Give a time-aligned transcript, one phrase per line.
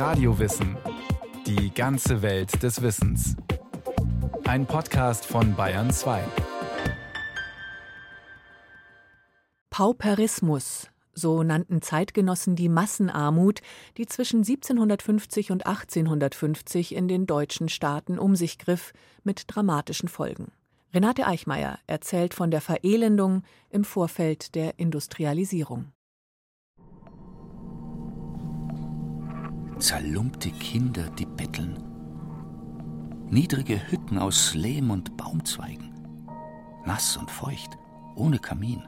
[0.00, 0.78] Radiowissen.
[1.46, 3.36] Die ganze Welt des Wissens.
[4.44, 6.24] Ein Podcast von Bayern 2.
[9.68, 13.60] Pauperismus, so nannten Zeitgenossen die Massenarmut,
[13.98, 20.50] die zwischen 1750 und 1850 in den deutschen Staaten um sich griff, mit dramatischen Folgen.
[20.94, 25.92] Renate Eichmeier erzählt von der Verelendung im Vorfeld der Industrialisierung.
[29.80, 31.82] Zerlumpte Kinder, die betteln.
[33.30, 35.94] Niedrige Hütten aus Lehm und Baumzweigen.
[36.84, 37.78] Nass und feucht,
[38.14, 38.82] ohne Kamin.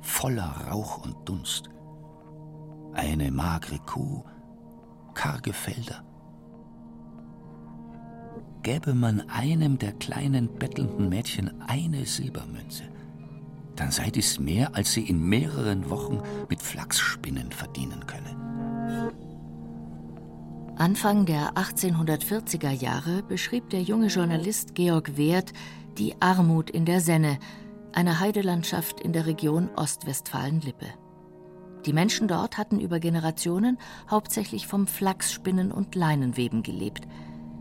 [0.00, 1.68] Voller Rauch und Dunst.
[2.94, 4.24] Eine magere Kuh,
[5.12, 6.02] karge Felder.
[8.62, 12.84] Gäbe man einem der kleinen bettelnden Mädchen eine Silbermünze,
[13.76, 18.45] dann sei dies mehr, als sie in mehreren Wochen mit Flachsspinnen verdienen könne.
[20.78, 25.54] Anfang der 1840er Jahre beschrieb der junge Journalist Georg Wehrt
[25.96, 27.38] die Armut in der Senne,
[27.94, 30.88] einer Heidelandschaft in der Region Ostwestfalen-Lippe.
[31.86, 33.78] Die Menschen dort hatten über Generationen
[34.10, 37.08] hauptsächlich vom Flachsspinnen und Leinenweben gelebt.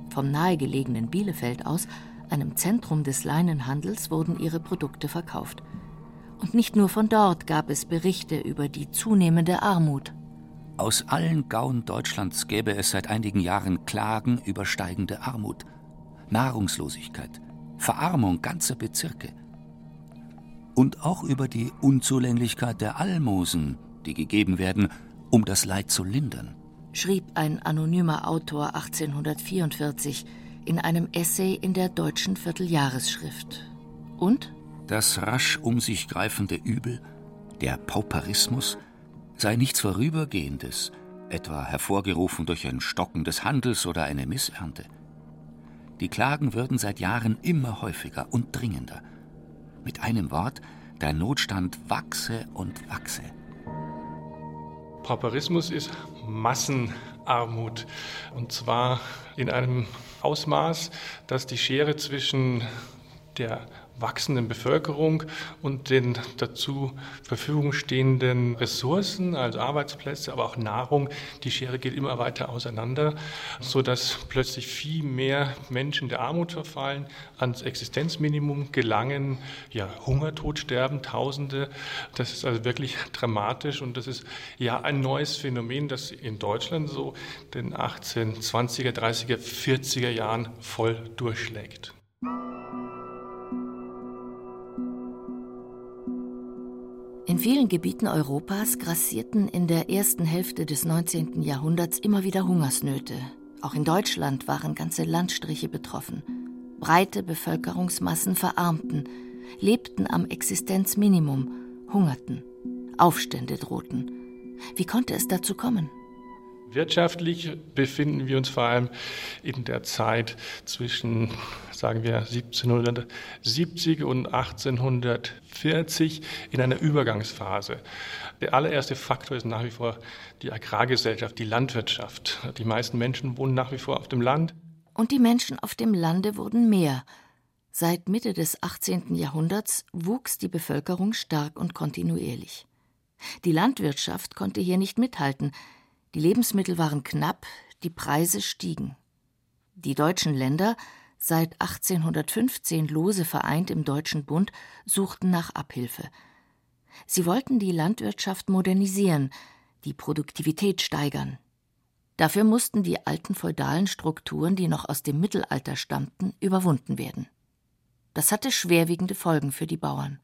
[0.09, 1.87] Vom nahegelegenen Bielefeld aus,
[2.29, 5.63] einem Zentrum des Leinenhandels, wurden ihre Produkte verkauft.
[6.41, 10.13] Und nicht nur von dort gab es Berichte über die zunehmende Armut
[10.77, 15.65] aus allen Gauen Deutschlands gäbe es seit einigen Jahren Klagen über steigende Armut,
[16.29, 17.41] Nahrungslosigkeit,
[17.77, 19.29] Verarmung ganzer Bezirke.
[20.75, 24.89] Und auch über die Unzulänglichkeit der Almosen, die gegeben werden,
[25.31, 26.55] um das Leid zu lindern.
[26.91, 30.25] Schrieb ein anonymer Autor 1844
[30.65, 33.63] in einem Essay in der deutschen Vierteljahresschrift.
[34.17, 34.53] Und?
[34.87, 37.01] Das rasch um sich greifende Übel,
[37.61, 38.77] der Pauperismus,
[39.37, 40.91] sei nichts Vorübergehendes,
[41.29, 44.85] etwa hervorgerufen durch ein Stocken des Handels oder eine Missernte.
[45.99, 49.01] Die Klagen würden seit Jahren immer häufiger und dringender.
[49.83, 50.61] Mit einem Wort,
[51.01, 53.23] der Notstand wachse und wachse.
[55.03, 55.91] Pauperismus ist
[56.27, 57.85] Massenarmut.
[58.33, 58.99] Und zwar
[59.35, 59.85] in einem
[60.21, 60.89] Ausmaß,
[61.27, 62.63] dass die Schere zwischen
[63.37, 63.67] der
[63.99, 65.23] wachsenden Bevölkerung
[65.61, 71.09] und den dazu Verfügung stehenden Ressourcen, also Arbeitsplätze, aber auch Nahrung,
[71.43, 73.15] die Schere geht immer weiter auseinander,
[73.59, 77.07] sodass plötzlich viel mehr Menschen der Armut verfallen,
[77.37, 79.37] ans Existenzminimum gelangen,
[79.71, 81.69] ja, Hungertod sterben, Tausende.
[82.15, 84.25] Das ist also wirklich dramatisch und das ist
[84.57, 87.13] ja ein neues Phänomen, das in Deutschland so
[87.53, 91.93] den 1820er, 30er, 40er Jahren voll durchschlägt.
[97.35, 101.41] In vielen Gebieten Europas grassierten in der ersten Hälfte des 19.
[101.41, 103.13] Jahrhunderts immer wieder Hungersnöte.
[103.59, 106.23] Auch in Deutschland waren ganze Landstriche betroffen.
[106.79, 109.09] Breite Bevölkerungsmassen verarmten,
[109.59, 111.51] lebten am Existenzminimum,
[111.91, 112.41] hungerten.
[112.97, 114.11] Aufstände drohten.
[114.77, 115.89] Wie konnte es dazu kommen?
[116.71, 118.89] Wirtschaftlich befinden wir uns vor allem
[119.43, 121.31] in der Zeit zwischen,
[121.71, 126.21] sagen wir, 1770 und 1840
[126.51, 127.77] in einer Übergangsphase.
[128.41, 129.99] Der allererste Faktor ist nach wie vor
[130.41, 132.39] die Agrargesellschaft, die Landwirtschaft.
[132.57, 134.53] Die meisten Menschen wohnen nach wie vor auf dem Land.
[134.93, 137.05] Und die Menschen auf dem Lande wurden mehr.
[137.71, 139.15] Seit Mitte des 18.
[139.15, 142.65] Jahrhunderts wuchs die Bevölkerung stark und kontinuierlich.
[143.43, 145.51] Die Landwirtschaft konnte hier nicht mithalten,
[146.15, 147.45] die Lebensmittel waren knapp,
[147.83, 148.95] die Preise stiegen.
[149.75, 150.77] Die deutschen Länder,
[151.17, 154.53] seit 1815 lose vereint im Deutschen Bund,
[154.85, 156.09] suchten nach Abhilfe.
[157.05, 159.29] Sie wollten die Landwirtschaft modernisieren,
[159.83, 161.37] die Produktivität steigern.
[162.15, 167.27] Dafür mussten die alten feudalen Strukturen, die noch aus dem Mittelalter stammten, überwunden werden.
[168.13, 170.21] Das hatte schwerwiegende Folgen für die Bauern.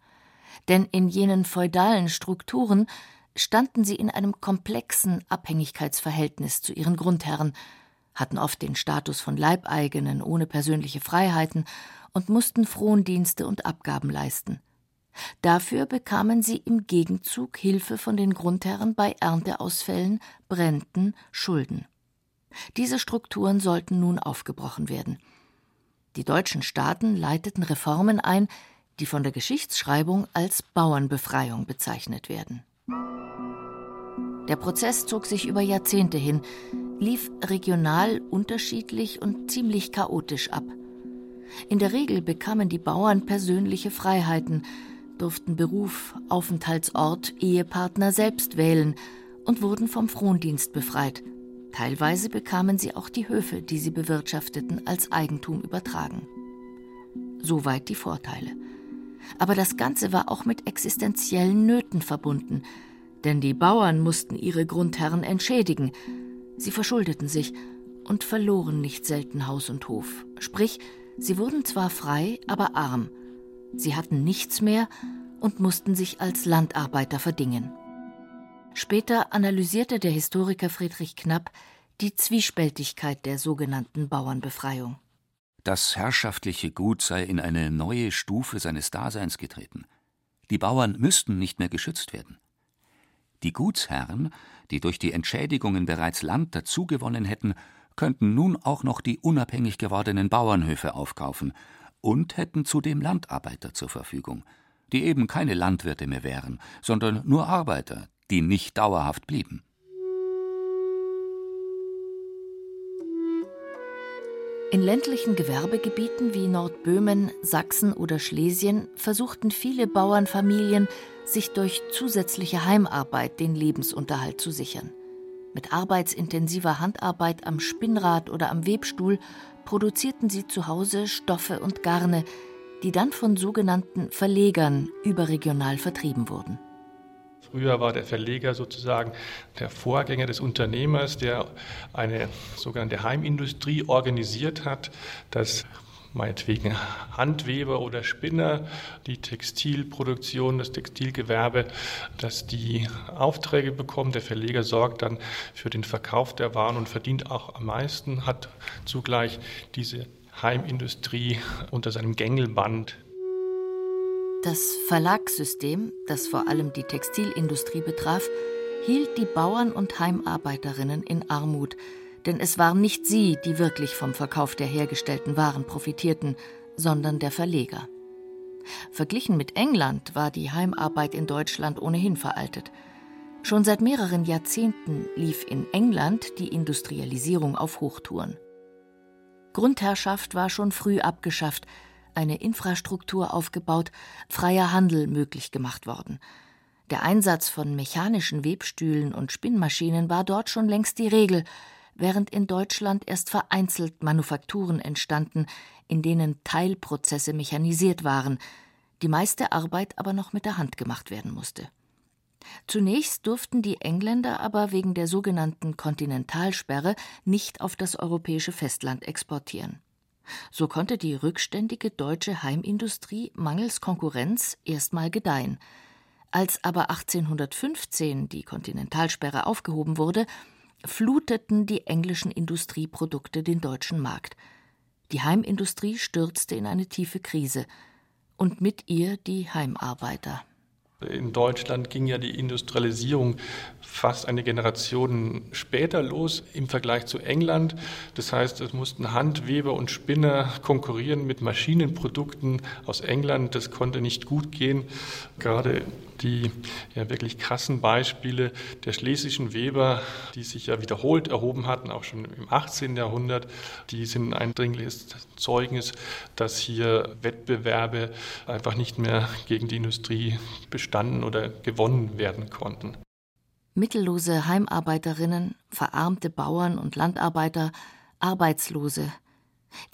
[0.69, 2.87] Denn in jenen feudalen Strukturen
[3.35, 7.53] standen sie in einem komplexen Abhängigkeitsverhältnis zu ihren Grundherren,
[8.13, 11.65] hatten oft den Status von Leibeigenen ohne persönliche Freiheiten
[12.13, 14.61] und mussten Frondienste und Abgaben leisten.
[15.41, 21.85] Dafür bekamen sie im Gegenzug Hilfe von den Grundherren bei Ernteausfällen, Bränden, Schulden.
[22.77, 25.19] Diese Strukturen sollten nun aufgebrochen werden.
[26.15, 28.47] Die deutschen Staaten leiteten Reformen ein,
[28.99, 32.63] die von der Geschichtsschreibung als Bauernbefreiung bezeichnet werden.
[34.47, 36.41] Der Prozess zog sich über Jahrzehnte hin,
[36.99, 40.65] lief regional unterschiedlich und ziemlich chaotisch ab.
[41.69, 44.63] In der Regel bekamen die Bauern persönliche Freiheiten,
[45.17, 48.95] durften Beruf, Aufenthaltsort, Ehepartner selbst wählen
[49.45, 51.23] und wurden vom Frondienst befreit.
[51.71, 56.27] Teilweise bekamen sie auch die Höfe, die sie bewirtschafteten, als Eigentum übertragen.
[57.41, 58.51] Soweit die Vorteile.
[59.39, 62.63] Aber das Ganze war auch mit existenziellen Nöten verbunden,
[63.23, 65.91] denn die Bauern mussten ihre Grundherren entschädigen.
[66.57, 67.53] Sie verschuldeten sich
[68.03, 70.25] und verloren nicht selten Haus und Hof.
[70.39, 70.79] Sprich,
[71.17, 73.09] sie wurden zwar frei, aber arm.
[73.73, 74.89] Sie hatten nichts mehr
[75.39, 77.71] und mussten sich als Landarbeiter verdingen.
[78.73, 81.51] Später analysierte der Historiker Friedrich Knapp
[81.99, 84.97] die Zwiespältigkeit der sogenannten Bauernbefreiung.
[85.63, 89.85] Das herrschaftliche Gut sei in eine neue Stufe seines Daseins getreten.
[90.49, 92.39] Die Bauern müssten nicht mehr geschützt werden.
[93.43, 94.33] Die Gutsherren,
[94.71, 97.53] die durch die Entschädigungen bereits Land dazugewonnen hätten,
[97.95, 101.53] könnten nun auch noch die unabhängig gewordenen Bauernhöfe aufkaufen
[102.01, 104.43] und hätten zudem Landarbeiter zur Verfügung,
[104.91, 109.63] die eben keine Landwirte mehr wären, sondern nur Arbeiter, die nicht dauerhaft blieben.
[114.71, 120.87] In ländlichen Gewerbegebieten wie Nordböhmen, Sachsen oder Schlesien versuchten viele Bauernfamilien,
[121.25, 124.93] sich durch zusätzliche Heimarbeit den Lebensunterhalt zu sichern.
[125.53, 129.19] Mit arbeitsintensiver Handarbeit am Spinnrad oder am Webstuhl
[129.65, 132.23] produzierten sie zu Hause Stoffe und Garne,
[132.81, 136.59] die dann von sogenannten Verlegern überregional vertrieben wurden.
[137.51, 139.11] Früher war der Verleger sozusagen
[139.59, 141.47] der Vorgänger des Unternehmers, der
[141.91, 144.89] eine sogenannte Heimindustrie organisiert hat,
[145.31, 145.65] dass
[146.13, 146.75] meinetwegen
[147.11, 148.67] Handweber oder Spinner,
[149.05, 151.65] die Textilproduktion, das Textilgewerbe,
[152.17, 154.13] dass die Aufträge bekommen.
[154.13, 155.19] Der Verleger sorgt dann
[155.53, 158.49] für den Verkauf der Waren und verdient auch am meisten, hat
[158.85, 159.39] zugleich
[159.75, 160.05] diese
[160.41, 161.37] Heimindustrie
[161.69, 162.95] unter seinem Gängelband
[164.43, 168.27] das Verlagssystem, das vor allem die Textilindustrie betraf,
[168.85, 171.77] hielt die Bauern und Heimarbeiterinnen in Armut,
[172.25, 176.35] denn es waren nicht sie, die wirklich vom Verkauf der hergestellten Waren profitierten,
[176.75, 177.87] sondern der Verleger.
[178.91, 182.71] Verglichen mit England war die Heimarbeit in Deutschland ohnehin veraltet.
[183.43, 188.37] Schon seit mehreren Jahrzehnten lief in England die Industrialisierung auf Hochtouren.
[189.53, 191.65] Grundherrschaft war schon früh abgeschafft,
[192.15, 193.91] eine Infrastruktur aufgebaut,
[194.29, 196.19] freier Handel möglich gemacht worden.
[196.89, 201.45] Der Einsatz von mechanischen Webstühlen und Spinnmaschinen war dort schon längst die Regel,
[201.95, 205.45] während in Deutschland erst vereinzelt Manufakturen entstanden,
[205.87, 208.39] in denen Teilprozesse mechanisiert waren,
[209.01, 211.69] die meiste Arbeit aber noch mit der Hand gemacht werden musste.
[212.67, 219.79] Zunächst durften die Engländer aber wegen der sogenannten Kontinentalsperre nicht auf das europäische Festland exportieren.
[220.51, 225.59] So konnte die rückständige deutsche Heimindustrie mangels Konkurrenz erstmal gedeihen.
[226.31, 230.25] Als aber 1815 die Kontinentalsperre aufgehoben wurde,
[230.85, 234.35] fluteten die englischen Industrieprodukte den deutschen Markt.
[235.11, 237.65] Die Heimindustrie stürzte in eine tiefe Krise
[238.37, 240.43] und mit ihr die Heimarbeiter.
[241.09, 243.37] In Deutschland ging ja die Industrialisierung
[243.81, 247.75] fast eine Generation später los im Vergleich zu England.
[248.15, 253.55] Das heißt, es mussten Handweber und Spinner konkurrieren mit Maschinenprodukten aus England.
[253.55, 254.85] Das konnte nicht gut gehen.
[255.39, 255.81] Gerade
[256.21, 256.51] die
[256.95, 258.51] ja wirklich krassen Beispiele
[258.85, 260.01] der schlesischen Weber,
[260.35, 262.95] die sich ja wiederholt erhoben hatten, auch schon im 18.
[262.95, 263.47] Jahrhundert,
[263.89, 265.93] die sind ein dringliches Zeugnis,
[266.35, 268.11] dass hier Wettbewerbe
[268.45, 272.97] einfach nicht mehr gegen die Industrie bestanden oder gewonnen werden konnten.
[273.73, 277.71] Mittellose Heimarbeiterinnen, verarmte Bauern und Landarbeiter,
[278.19, 279.11] Arbeitslose,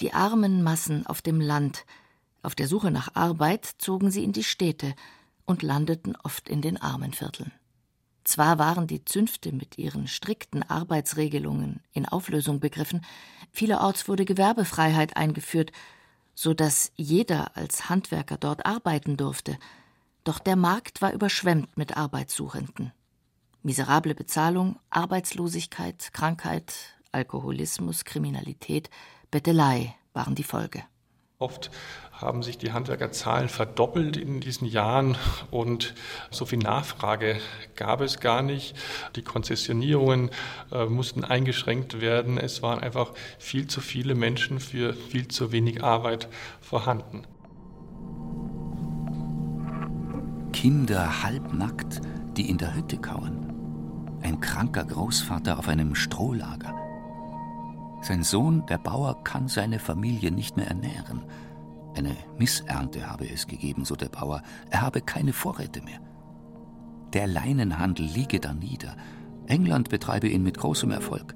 [0.01, 1.85] die armen Massen auf dem Land,
[2.41, 4.95] auf der Suche nach Arbeit zogen sie in die Städte
[5.47, 7.51] und landeten oft in den Armenvierteln.
[8.23, 13.03] Zwar waren die Zünfte mit ihren strikten Arbeitsregelungen in Auflösung begriffen,
[13.51, 15.71] vielerorts wurde Gewerbefreiheit eingeführt,
[16.35, 19.57] so dass jeder als Handwerker dort arbeiten durfte,
[20.25, 22.91] doch der Markt war überschwemmt mit Arbeitssuchenden.
[23.63, 26.73] Miserable Bezahlung, Arbeitslosigkeit, Krankheit,
[27.13, 28.89] Alkoholismus, Kriminalität,
[29.31, 30.83] Bettelei waren die Folge.
[31.39, 31.69] Oft
[32.11, 35.15] haben sich die Handwerkerzahlen verdoppelt in diesen Jahren
[35.51, 35.93] und
[36.31, 37.39] so viel Nachfrage
[37.75, 38.75] gab es gar nicht.
[39.15, 40.31] Die Konzessionierungen
[40.71, 42.39] äh, mussten eingeschränkt werden.
[42.39, 46.27] Es waren einfach viel zu viele Menschen für viel zu wenig Arbeit
[46.59, 47.21] vorhanden.
[50.53, 52.01] Kinder halbnackt,
[52.35, 53.47] die in der Hütte kauern
[54.23, 56.86] ein kranker Großvater auf einem Strohlager.
[58.07, 61.25] Sein Sohn, der Bauer, kann seine Familie nicht mehr ernähren.
[61.93, 64.43] Eine Missernte habe es gegeben, so der Bauer.
[64.69, 65.99] Er habe keine Vorräte mehr.
[67.11, 68.95] Der Leinenhandel liege da nieder.
[69.47, 71.35] England betreibe ihn mit großem Erfolg.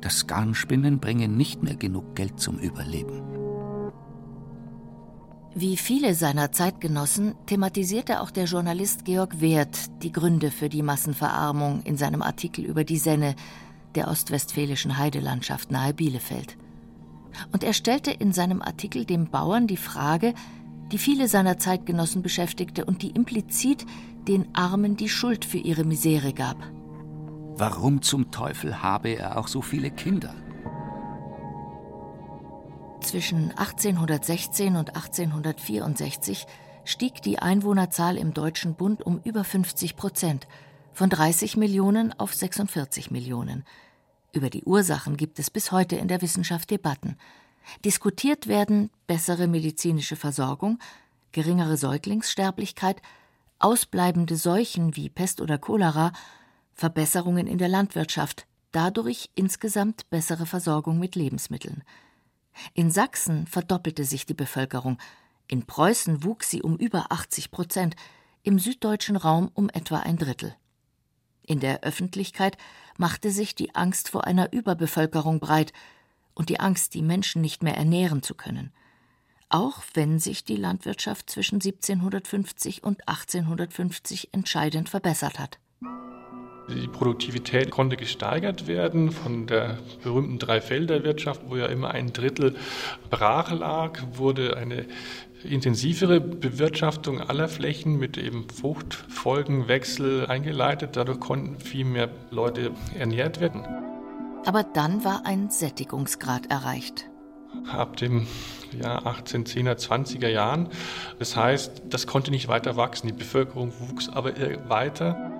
[0.00, 3.20] Das Garnspinnen bringe nicht mehr genug Geld zum Überleben.
[5.52, 11.82] Wie viele seiner Zeitgenossen thematisierte auch der Journalist Georg Werth die Gründe für die Massenverarmung
[11.82, 13.34] in seinem Artikel über die Senne,
[13.94, 16.56] der ostwestfälischen Heidelandschaft nahe Bielefeld.
[17.52, 20.34] Und er stellte in seinem Artikel dem Bauern die Frage,
[20.92, 23.86] die viele seiner Zeitgenossen beschäftigte und die implizit
[24.26, 26.56] den Armen die Schuld für ihre Misere gab.
[27.54, 30.34] Warum zum Teufel habe er auch so viele Kinder?
[33.00, 36.46] Zwischen 1816 und 1864
[36.84, 40.46] stieg die Einwohnerzahl im Deutschen Bund um über 50 Prozent,
[40.92, 43.64] von 30 Millionen auf 46 Millionen.
[44.32, 47.16] Über die Ursachen gibt es bis heute in der Wissenschaft Debatten.
[47.84, 50.78] Diskutiert werden bessere medizinische Versorgung,
[51.32, 53.02] geringere Säuglingssterblichkeit,
[53.58, 56.12] ausbleibende Seuchen wie Pest oder Cholera,
[56.72, 61.82] Verbesserungen in der Landwirtschaft, dadurch insgesamt bessere Versorgung mit Lebensmitteln.
[62.74, 64.98] In Sachsen verdoppelte sich die Bevölkerung,
[65.46, 67.96] in Preußen wuchs sie um über 80 Prozent,
[68.42, 70.54] im süddeutschen Raum um etwa ein Drittel.
[71.50, 72.56] In der Öffentlichkeit
[72.96, 75.72] machte sich die Angst vor einer Überbevölkerung breit
[76.32, 78.70] und die Angst, die Menschen nicht mehr ernähren zu können.
[79.48, 85.58] Auch wenn sich die Landwirtschaft zwischen 1750 und 1850 entscheidend verbessert hat.
[86.68, 92.54] Die Produktivität konnte gesteigert werden von der berühmten Dreifelderwirtschaft, wo ja immer ein Drittel
[93.10, 94.86] brach lag, wurde eine
[95.44, 100.96] intensivere Bewirtschaftung aller Flächen mit eben Fruchtfolgenwechsel eingeleitet.
[100.96, 103.64] Dadurch konnten viel mehr Leute ernährt werden.
[104.44, 107.06] Aber dann war ein Sättigungsgrad erreicht.
[107.70, 108.26] Ab dem
[108.80, 110.68] Jahr 1810er, 20er Jahren.
[111.18, 113.08] Das heißt, das konnte nicht weiter wachsen.
[113.08, 114.34] Die Bevölkerung wuchs aber
[114.68, 115.30] weiter.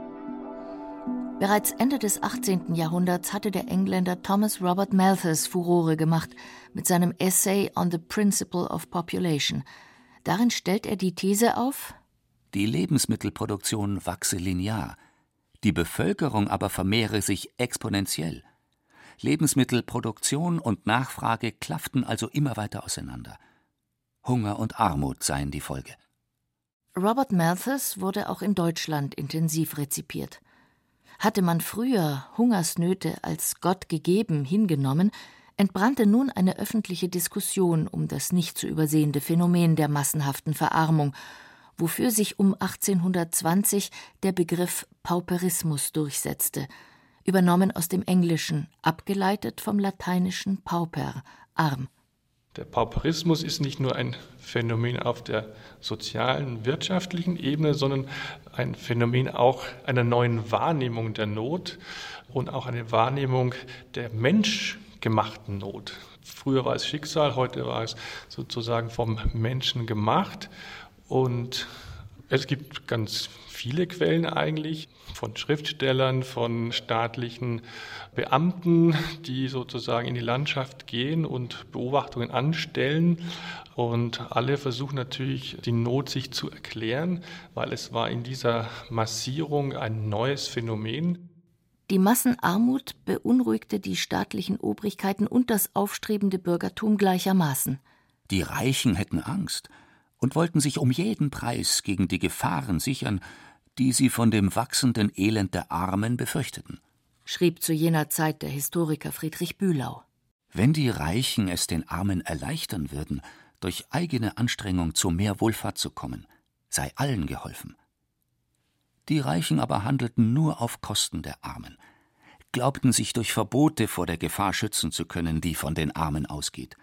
[1.39, 2.75] Bereits Ende des 18.
[2.75, 6.31] Jahrhunderts hatte der Engländer Thomas Robert Malthus Furore gemacht
[6.75, 9.65] mit seinem Essay on the Principle of Population.
[10.25, 11.95] Darin stellt er die These auf,
[12.55, 14.97] die Lebensmittelproduktion wachse linear,
[15.63, 18.43] die Bevölkerung aber vermehre sich exponentiell.
[19.21, 23.39] Lebensmittelproduktion und Nachfrage klafften also immer weiter auseinander.
[24.27, 25.95] Hunger und Armut seien die Folge.
[26.97, 30.41] Robert Malthus wurde auch in Deutschland intensiv rezipiert.
[31.21, 35.13] Hatte man früher Hungersnöte als Gott gegeben hingenommen,
[35.61, 41.15] entbrannte nun eine öffentliche Diskussion um das nicht zu übersehende Phänomen der massenhaften Verarmung,
[41.77, 43.91] wofür sich um 1820
[44.23, 46.67] der Begriff Pauperismus durchsetzte,
[47.25, 51.23] übernommen aus dem Englischen, abgeleitet vom lateinischen pauper,
[51.55, 51.89] arm.
[52.57, 58.09] Der Pauperismus ist nicht nur ein Phänomen auf der sozialen, wirtschaftlichen Ebene, sondern
[58.53, 61.79] ein Phänomen auch einer neuen Wahrnehmung der Not
[62.33, 63.55] und auch eine Wahrnehmung
[63.95, 64.09] der
[65.01, 65.95] menschgemachten Not.
[66.23, 67.97] Früher war es Schicksal, heute war es
[68.29, 70.51] sozusagen vom Menschen gemacht.
[71.09, 71.67] Und
[72.29, 77.63] es gibt ganz viele Quellen eigentlich von Schriftstellern, von staatlichen
[78.15, 78.95] Beamten,
[79.27, 83.23] die sozusagen in die Landschaft gehen und Beobachtungen anstellen.
[83.77, 89.75] Und alle versuchen natürlich, die Not sich zu erklären, weil es war in dieser Massierung
[89.75, 91.30] ein neues Phänomen.
[91.91, 97.81] Die Massenarmut beunruhigte die staatlichen Obrigkeiten und das aufstrebende Bürgertum gleichermaßen.
[98.31, 99.71] Die Reichen hätten Angst
[100.19, 103.21] und wollten sich um jeden Preis gegen die Gefahren sichern,
[103.79, 106.79] die sie von dem wachsenden Elend der Armen befürchteten,
[107.25, 110.05] schrieb zu jener Zeit der Historiker Friedrich Bühlau.
[110.53, 113.21] Wenn die Reichen es den Armen erleichtern würden,
[113.59, 116.27] durch eigene Anstrengung zu mehr Wohlfahrt zu kommen,
[116.69, 117.75] sei allen geholfen.
[119.11, 121.77] Die Reichen aber handelten nur auf Kosten der Armen,
[122.53, 126.77] glaubten sich durch Verbote vor der Gefahr schützen zu können, die von den Armen ausgeht,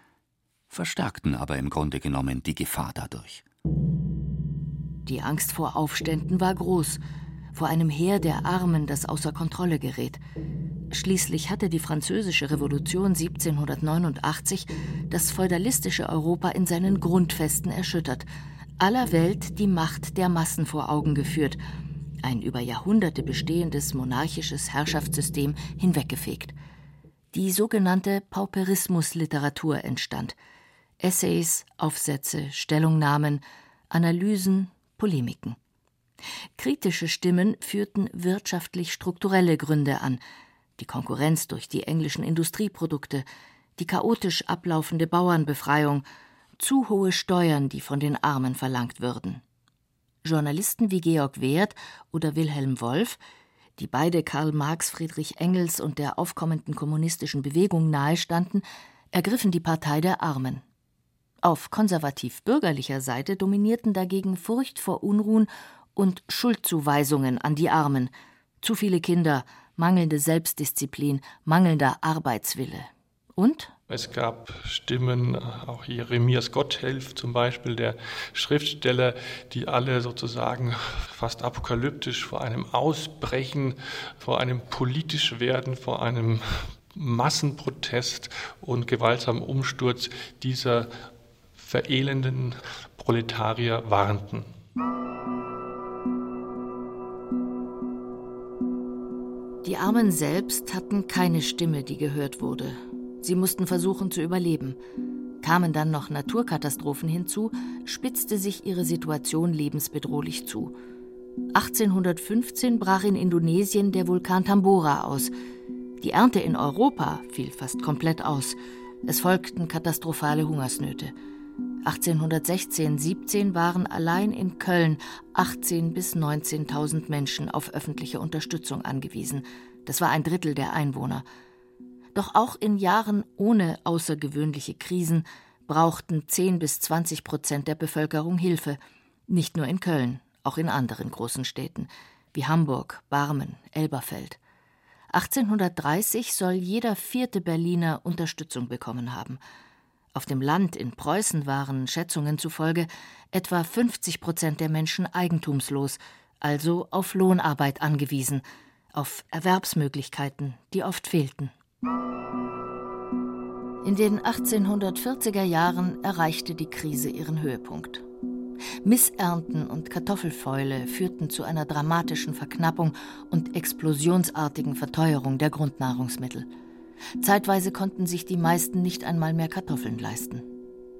[0.68, 3.44] verstärkten aber im Grunde genommen die Gefahr dadurch.
[3.64, 7.00] Die Angst vor Aufständen war groß,
[7.54, 10.20] vor einem Heer der Armen, das außer Kontrolle gerät.
[10.90, 14.66] Schließlich hatte die Französische Revolution 1789
[15.08, 18.26] das feudalistische Europa in seinen Grundfesten erschüttert,
[18.78, 21.56] aller Welt die Macht der Massen vor Augen geführt,
[22.22, 26.54] ein über Jahrhunderte bestehendes monarchisches Herrschaftssystem hinweggefegt.
[27.34, 30.34] Die sogenannte Pauperismusliteratur entstand.
[30.98, 33.40] Essays, Aufsätze, Stellungnahmen,
[33.88, 35.56] Analysen, Polemiken.
[36.56, 40.18] Kritische Stimmen führten wirtschaftlich strukturelle Gründe an,
[40.80, 43.24] die Konkurrenz durch die englischen Industrieprodukte,
[43.78, 46.02] die chaotisch ablaufende Bauernbefreiung,
[46.58, 49.42] zu hohe Steuern, die von den Armen verlangt würden.
[50.28, 51.74] Journalisten wie Georg Werth
[52.12, 53.18] oder Wilhelm Wolf
[53.78, 58.62] die beide Karl Marx, Friedrich Engels und der aufkommenden kommunistischen Bewegung nahestanden,
[59.10, 60.62] ergriffen die Partei der Armen.
[61.40, 65.46] Auf konservativ-bürgerlicher Seite dominierten dagegen Furcht vor Unruhen
[65.94, 68.10] und Schuldzuweisungen an die Armen,
[68.60, 69.44] zu viele Kinder,
[69.76, 72.80] mangelnde Selbstdisziplin, mangelnder Arbeitswille.
[73.36, 77.94] Und es gab Stimmen, auch Jeremias Gotthelf zum Beispiel, der
[78.34, 79.14] Schriftsteller,
[79.52, 80.74] die alle sozusagen
[81.10, 83.74] fast apokalyptisch vor einem Ausbrechen,
[84.18, 86.40] vor einem politisch Werden, vor einem
[86.94, 88.28] Massenprotest
[88.60, 90.10] und gewaltsamen Umsturz
[90.42, 90.88] dieser
[91.54, 92.54] verelenden
[92.98, 94.44] Proletarier warnten.
[99.66, 102.72] Die Armen selbst hatten keine Stimme, die gehört wurde.
[103.28, 104.74] Sie mussten versuchen zu überleben.
[105.42, 107.50] Kamen dann noch Naturkatastrophen hinzu,
[107.84, 110.74] spitzte sich ihre Situation lebensbedrohlich zu.
[111.52, 115.30] 1815 brach in Indonesien der Vulkan Tambora aus.
[116.02, 118.56] Die Ernte in Europa fiel fast komplett aus.
[119.06, 121.12] Es folgten katastrophale Hungersnöte.
[121.84, 124.96] 1816-17 waren allein in Köln
[125.34, 129.42] 18.000 bis 19.000 Menschen auf öffentliche Unterstützung angewiesen.
[129.84, 131.24] Das war ein Drittel der Einwohner.
[132.18, 135.22] Doch auch in Jahren ohne außergewöhnliche Krisen
[135.68, 138.76] brauchten 10 bis 20 Prozent der Bevölkerung Hilfe,
[139.28, 141.86] nicht nur in Köln, auch in anderen großen Städten
[142.34, 144.40] wie Hamburg, Barmen, Elberfeld.
[145.12, 149.38] 1830 soll jeder vierte Berliner Unterstützung bekommen haben.
[150.12, 152.88] Auf dem Land in Preußen waren Schätzungen zufolge
[153.30, 156.00] etwa 50 Prozent der Menschen eigentumslos,
[156.40, 158.42] also auf Lohnarbeit angewiesen,
[158.92, 161.52] auf Erwerbsmöglichkeiten, die oft fehlten.
[161.80, 161.94] In
[163.96, 168.02] den 1840er Jahren erreichte die Krise ihren Höhepunkt.
[168.84, 172.94] Missernten und Kartoffelfäule führten zu einer dramatischen Verknappung
[173.30, 176.46] und explosionsartigen Verteuerung der Grundnahrungsmittel.
[177.22, 180.42] Zeitweise konnten sich die meisten nicht einmal mehr Kartoffeln leisten.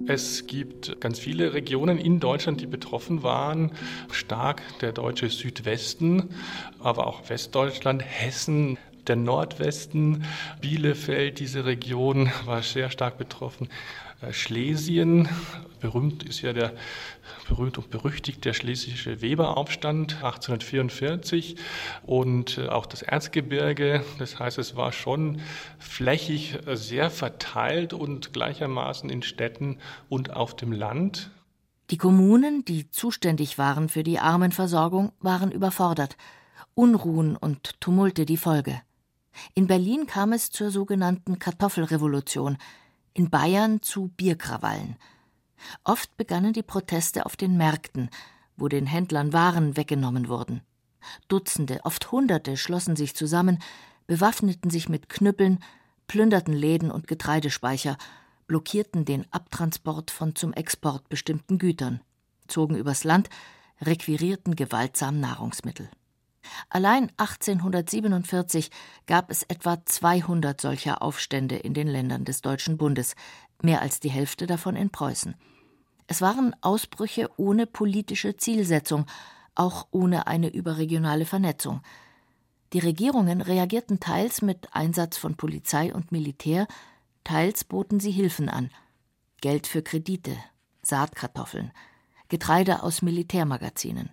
[0.07, 3.73] Es gibt ganz viele Regionen in Deutschland, die betroffen waren.
[4.11, 6.29] Stark der deutsche Südwesten,
[6.79, 10.25] aber auch Westdeutschland, Hessen, der Nordwesten,
[10.61, 13.69] Bielefeld, diese Region war sehr stark betroffen.
[14.21, 15.29] Äh, Schlesien,
[15.79, 16.73] berühmt ist ja der
[17.47, 21.55] berühmt und berüchtigt der schlesische Weberaufstand 1844
[22.03, 24.03] und äh, auch das Erzgebirge.
[24.19, 25.41] Das heißt, es war schon
[25.79, 31.31] flächig äh, sehr verteilt und gleichermaßen in Städten und auf dem Land.
[31.89, 36.17] Die Kommunen, die zuständig waren für die Armenversorgung, waren überfordert.
[36.75, 38.81] Unruhen und Tumulte die Folge.
[39.53, 42.57] In Berlin kam es zur sogenannten Kartoffelrevolution,
[43.13, 44.97] in Bayern zu Bierkrawallen.
[45.83, 48.09] Oft begannen die Proteste auf den Märkten,
[48.55, 50.61] wo den Händlern Waren weggenommen wurden.
[51.27, 53.59] Dutzende, oft Hunderte schlossen sich zusammen,
[54.07, 55.59] bewaffneten sich mit Knüppeln,
[56.07, 57.97] plünderten Läden und Getreidespeicher,
[58.47, 62.01] blockierten den Abtransport von zum Export bestimmten Gütern,
[62.47, 63.29] zogen übers Land,
[63.81, 65.89] requirierten gewaltsam Nahrungsmittel.
[66.69, 68.71] Allein 1847
[69.07, 73.15] gab es etwa 200 solcher Aufstände in den Ländern des Deutschen Bundes,
[73.61, 75.35] mehr als die Hälfte davon in Preußen.
[76.07, 79.05] Es waren Ausbrüche ohne politische Zielsetzung,
[79.55, 81.81] auch ohne eine überregionale Vernetzung.
[82.73, 86.67] Die Regierungen reagierten teils mit Einsatz von Polizei und Militär,
[87.23, 88.69] teils boten sie Hilfen an.
[89.41, 90.35] Geld für Kredite,
[90.81, 91.71] Saatkartoffeln,
[92.27, 94.11] Getreide aus Militärmagazinen.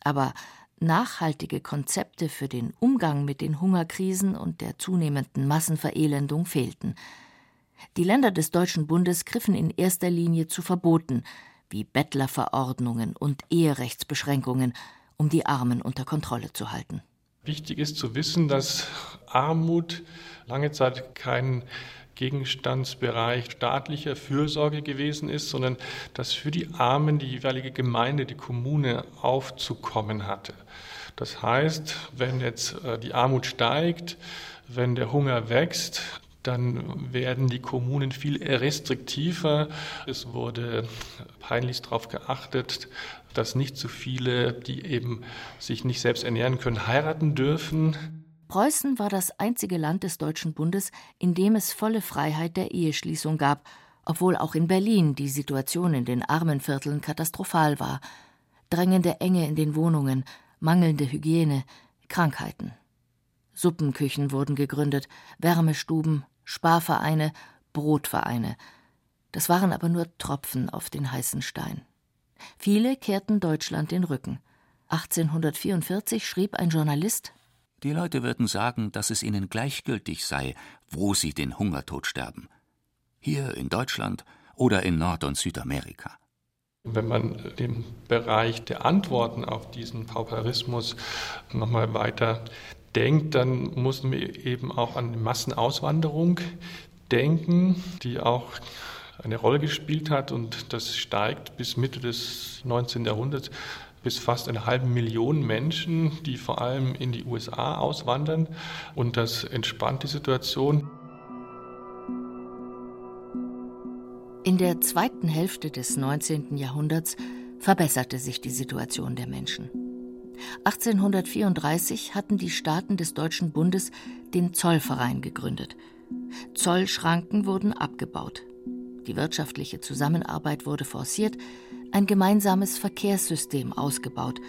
[0.00, 0.34] Aber
[0.80, 6.94] nachhaltige Konzepte für den Umgang mit den Hungerkrisen und der zunehmenden Massenverelendung fehlten.
[7.96, 11.24] Die Länder des Deutschen Bundes griffen in erster Linie zu Verboten
[11.70, 14.74] wie Bettlerverordnungen und Eherechtsbeschränkungen,
[15.16, 17.02] um die Armen unter Kontrolle zu halten.
[17.44, 18.86] Wichtig ist zu wissen, dass
[19.26, 20.02] Armut
[20.46, 21.64] lange Zeit kein
[22.14, 25.76] Gegenstandsbereich staatlicher Fürsorge gewesen ist, sondern
[26.14, 30.54] dass für die Armen die jeweilige Gemeinde, die Kommune aufzukommen hatte.
[31.16, 34.16] Das heißt, wenn jetzt äh, die Armut steigt,
[34.68, 36.02] wenn der Hunger wächst,
[36.42, 39.68] dann werden die Kommunen viel restriktiver.
[40.06, 40.86] Es wurde
[41.40, 42.88] peinlichst darauf geachtet,
[43.32, 45.22] dass nicht zu viele, die eben
[45.58, 48.23] sich nicht selbst ernähren können, heiraten dürfen.
[48.54, 53.36] Preußen war das einzige Land des Deutschen Bundes, in dem es volle Freiheit der Eheschließung
[53.36, 53.68] gab,
[54.04, 58.00] obwohl auch in Berlin die Situation in den Armenvierteln katastrophal war.
[58.70, 60.24] Drängende Enge in den Wohnungen,
[60.60, 61.64] mangelnde Hygiene,
[62.06, 62.70] Krankheiten.
[63.54, 67.32] Suppenküchen wurden gegründet, Wärmestuben, Sparvereine,
[67.72, 68.56] Brotvereine.
[69.32, 71.82] Das waren aber nur Tropfen auf den heißen Stein.
[72.56, 74.38] Viele kehrten Deutschland den Rücken.
[74.90, 77.32] 1844 schrieb ein Journalist
[77.84, 80.54] Die Leute würden sagen, dass es ihnen gleichgültig sei,
[80.90, 82.48] wo sie den Hungertod sterben.
[83.20, 84.24] Hier in Deutschland
[84.56, 86.12] oder in Nord- und Südamerika.
[86.84, 90.96] Wenn man den Bereich der Antworten auf diesen Pauperismus
[91.52, 92.42] nochmal weiter
[92.94, 96.40] denkt, dann muss man eben auch an die Massenauswanderung
[97.12, 98.46] denken, die auch
[99.22, 103.04] eine Rolle gespielt hat und das steigt bis Mitte des 19.
[103.04, 103.50] Jahrhunderts
[104.04, 108.48] bis fast eine halbe Million Menschen, die vor allem in die USA auswandern
[108.94, 110.88] und das entspannt die Situation.
[114.44, 116.56] In der zweiten Hälfte des 19.
[116.58, 117.16] Jahrhunderts
[117.58, 119.70] verbesserte sich die Situation der Menschen.
[120.64, 123.90] 1834 hatten die Staaten des Deutschen Bundes
[124.34, 125.76] den Zollverein gegründet.
[126.54, 128.42] Zollschranken wurden abgebaut.
[129.06, 131.36] Die wirtschaftliche Zusammenarbeit wurde forciert,
[131.94, 134.40] ein gemeinsames Verkehrssystem ausgebaut,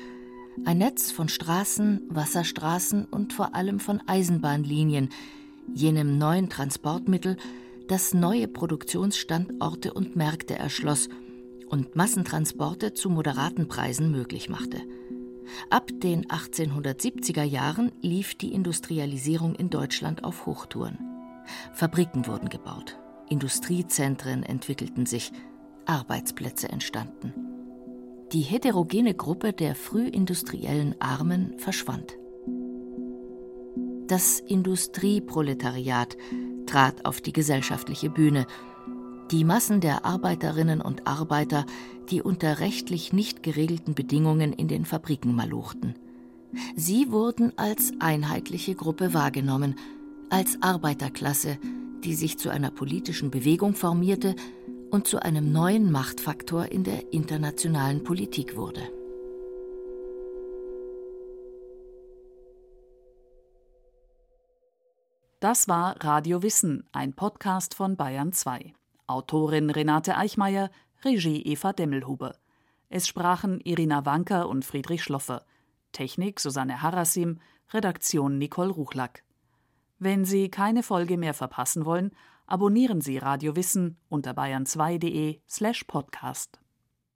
[0.66, 5.10] ein Netz von Straßen, Wasserstraßen und vor allem von Eisenbahnlinien,
[5.72, 7.38] jenem neuen Transportmittel,
[7.88, 11.08] das neue Produktionsstandorte und Märkte erschloss
[11.70, 14.82] und Massentransporte zu moderaten Preisen möglich machte.
[15.70, 20.98] Ab den 1870er Jahren lief die Industrialisierung in Deutschland auf Hochtouren.
[21.74, 22.98] Fabriken wurden gebaut,
[23.30, 25.32] Industriezentren entwickelten sich,
[25.88, 27.34] Arbeitsplätze entstanden.
[28.32, 32.18] Die heterogene Gruppe der frühindustriellen Armen verschwand.
[34.08, 36.18] Das Industrieproletariat
[36.66, 38.46] trat auf die gesellschaftliche Bühne.
[39.32, 41.66] Die Massen der Arbeiterinnen und Arbeiter,
[42.10, 45.96] die unter rechtlich nicht geregelten Bedingungen in den Fabriken maluchten.
[46.76, 49.76] Sie wurden als einheitliche Gruppe wahrgenommen,
[50.30, 51.58] als Arbeiterklasse,
[52.04, 54.36] die sich zu einer politischen Bewegung formierte
[54.92, 58.82] und zu einem neuen Machtfaktor in der internationalen Politik wurde.
[65.40, 68.74] Das war Radio Wissen, ein Podcast von Bayern 2.
[69.06, 70.72] Autorin Renate Eichmeier,
[71.04, 72.36] Regie Eva Demmelhuber.
[72.90, 75.46] Es sprachen Irina Wanker und Friedrich Schloffer.
[75.92, 77.40] Technik Susanne Harassim,
[77.72, 79.24] Redaktion Nicole Ruchlack.
[80.00, 82.12] Wenn Sie keine Folge mehr verpassen wollen,
[82.48, 86.60] abonnieren Sie Radio Wissen unter bayern2.de slash podcast.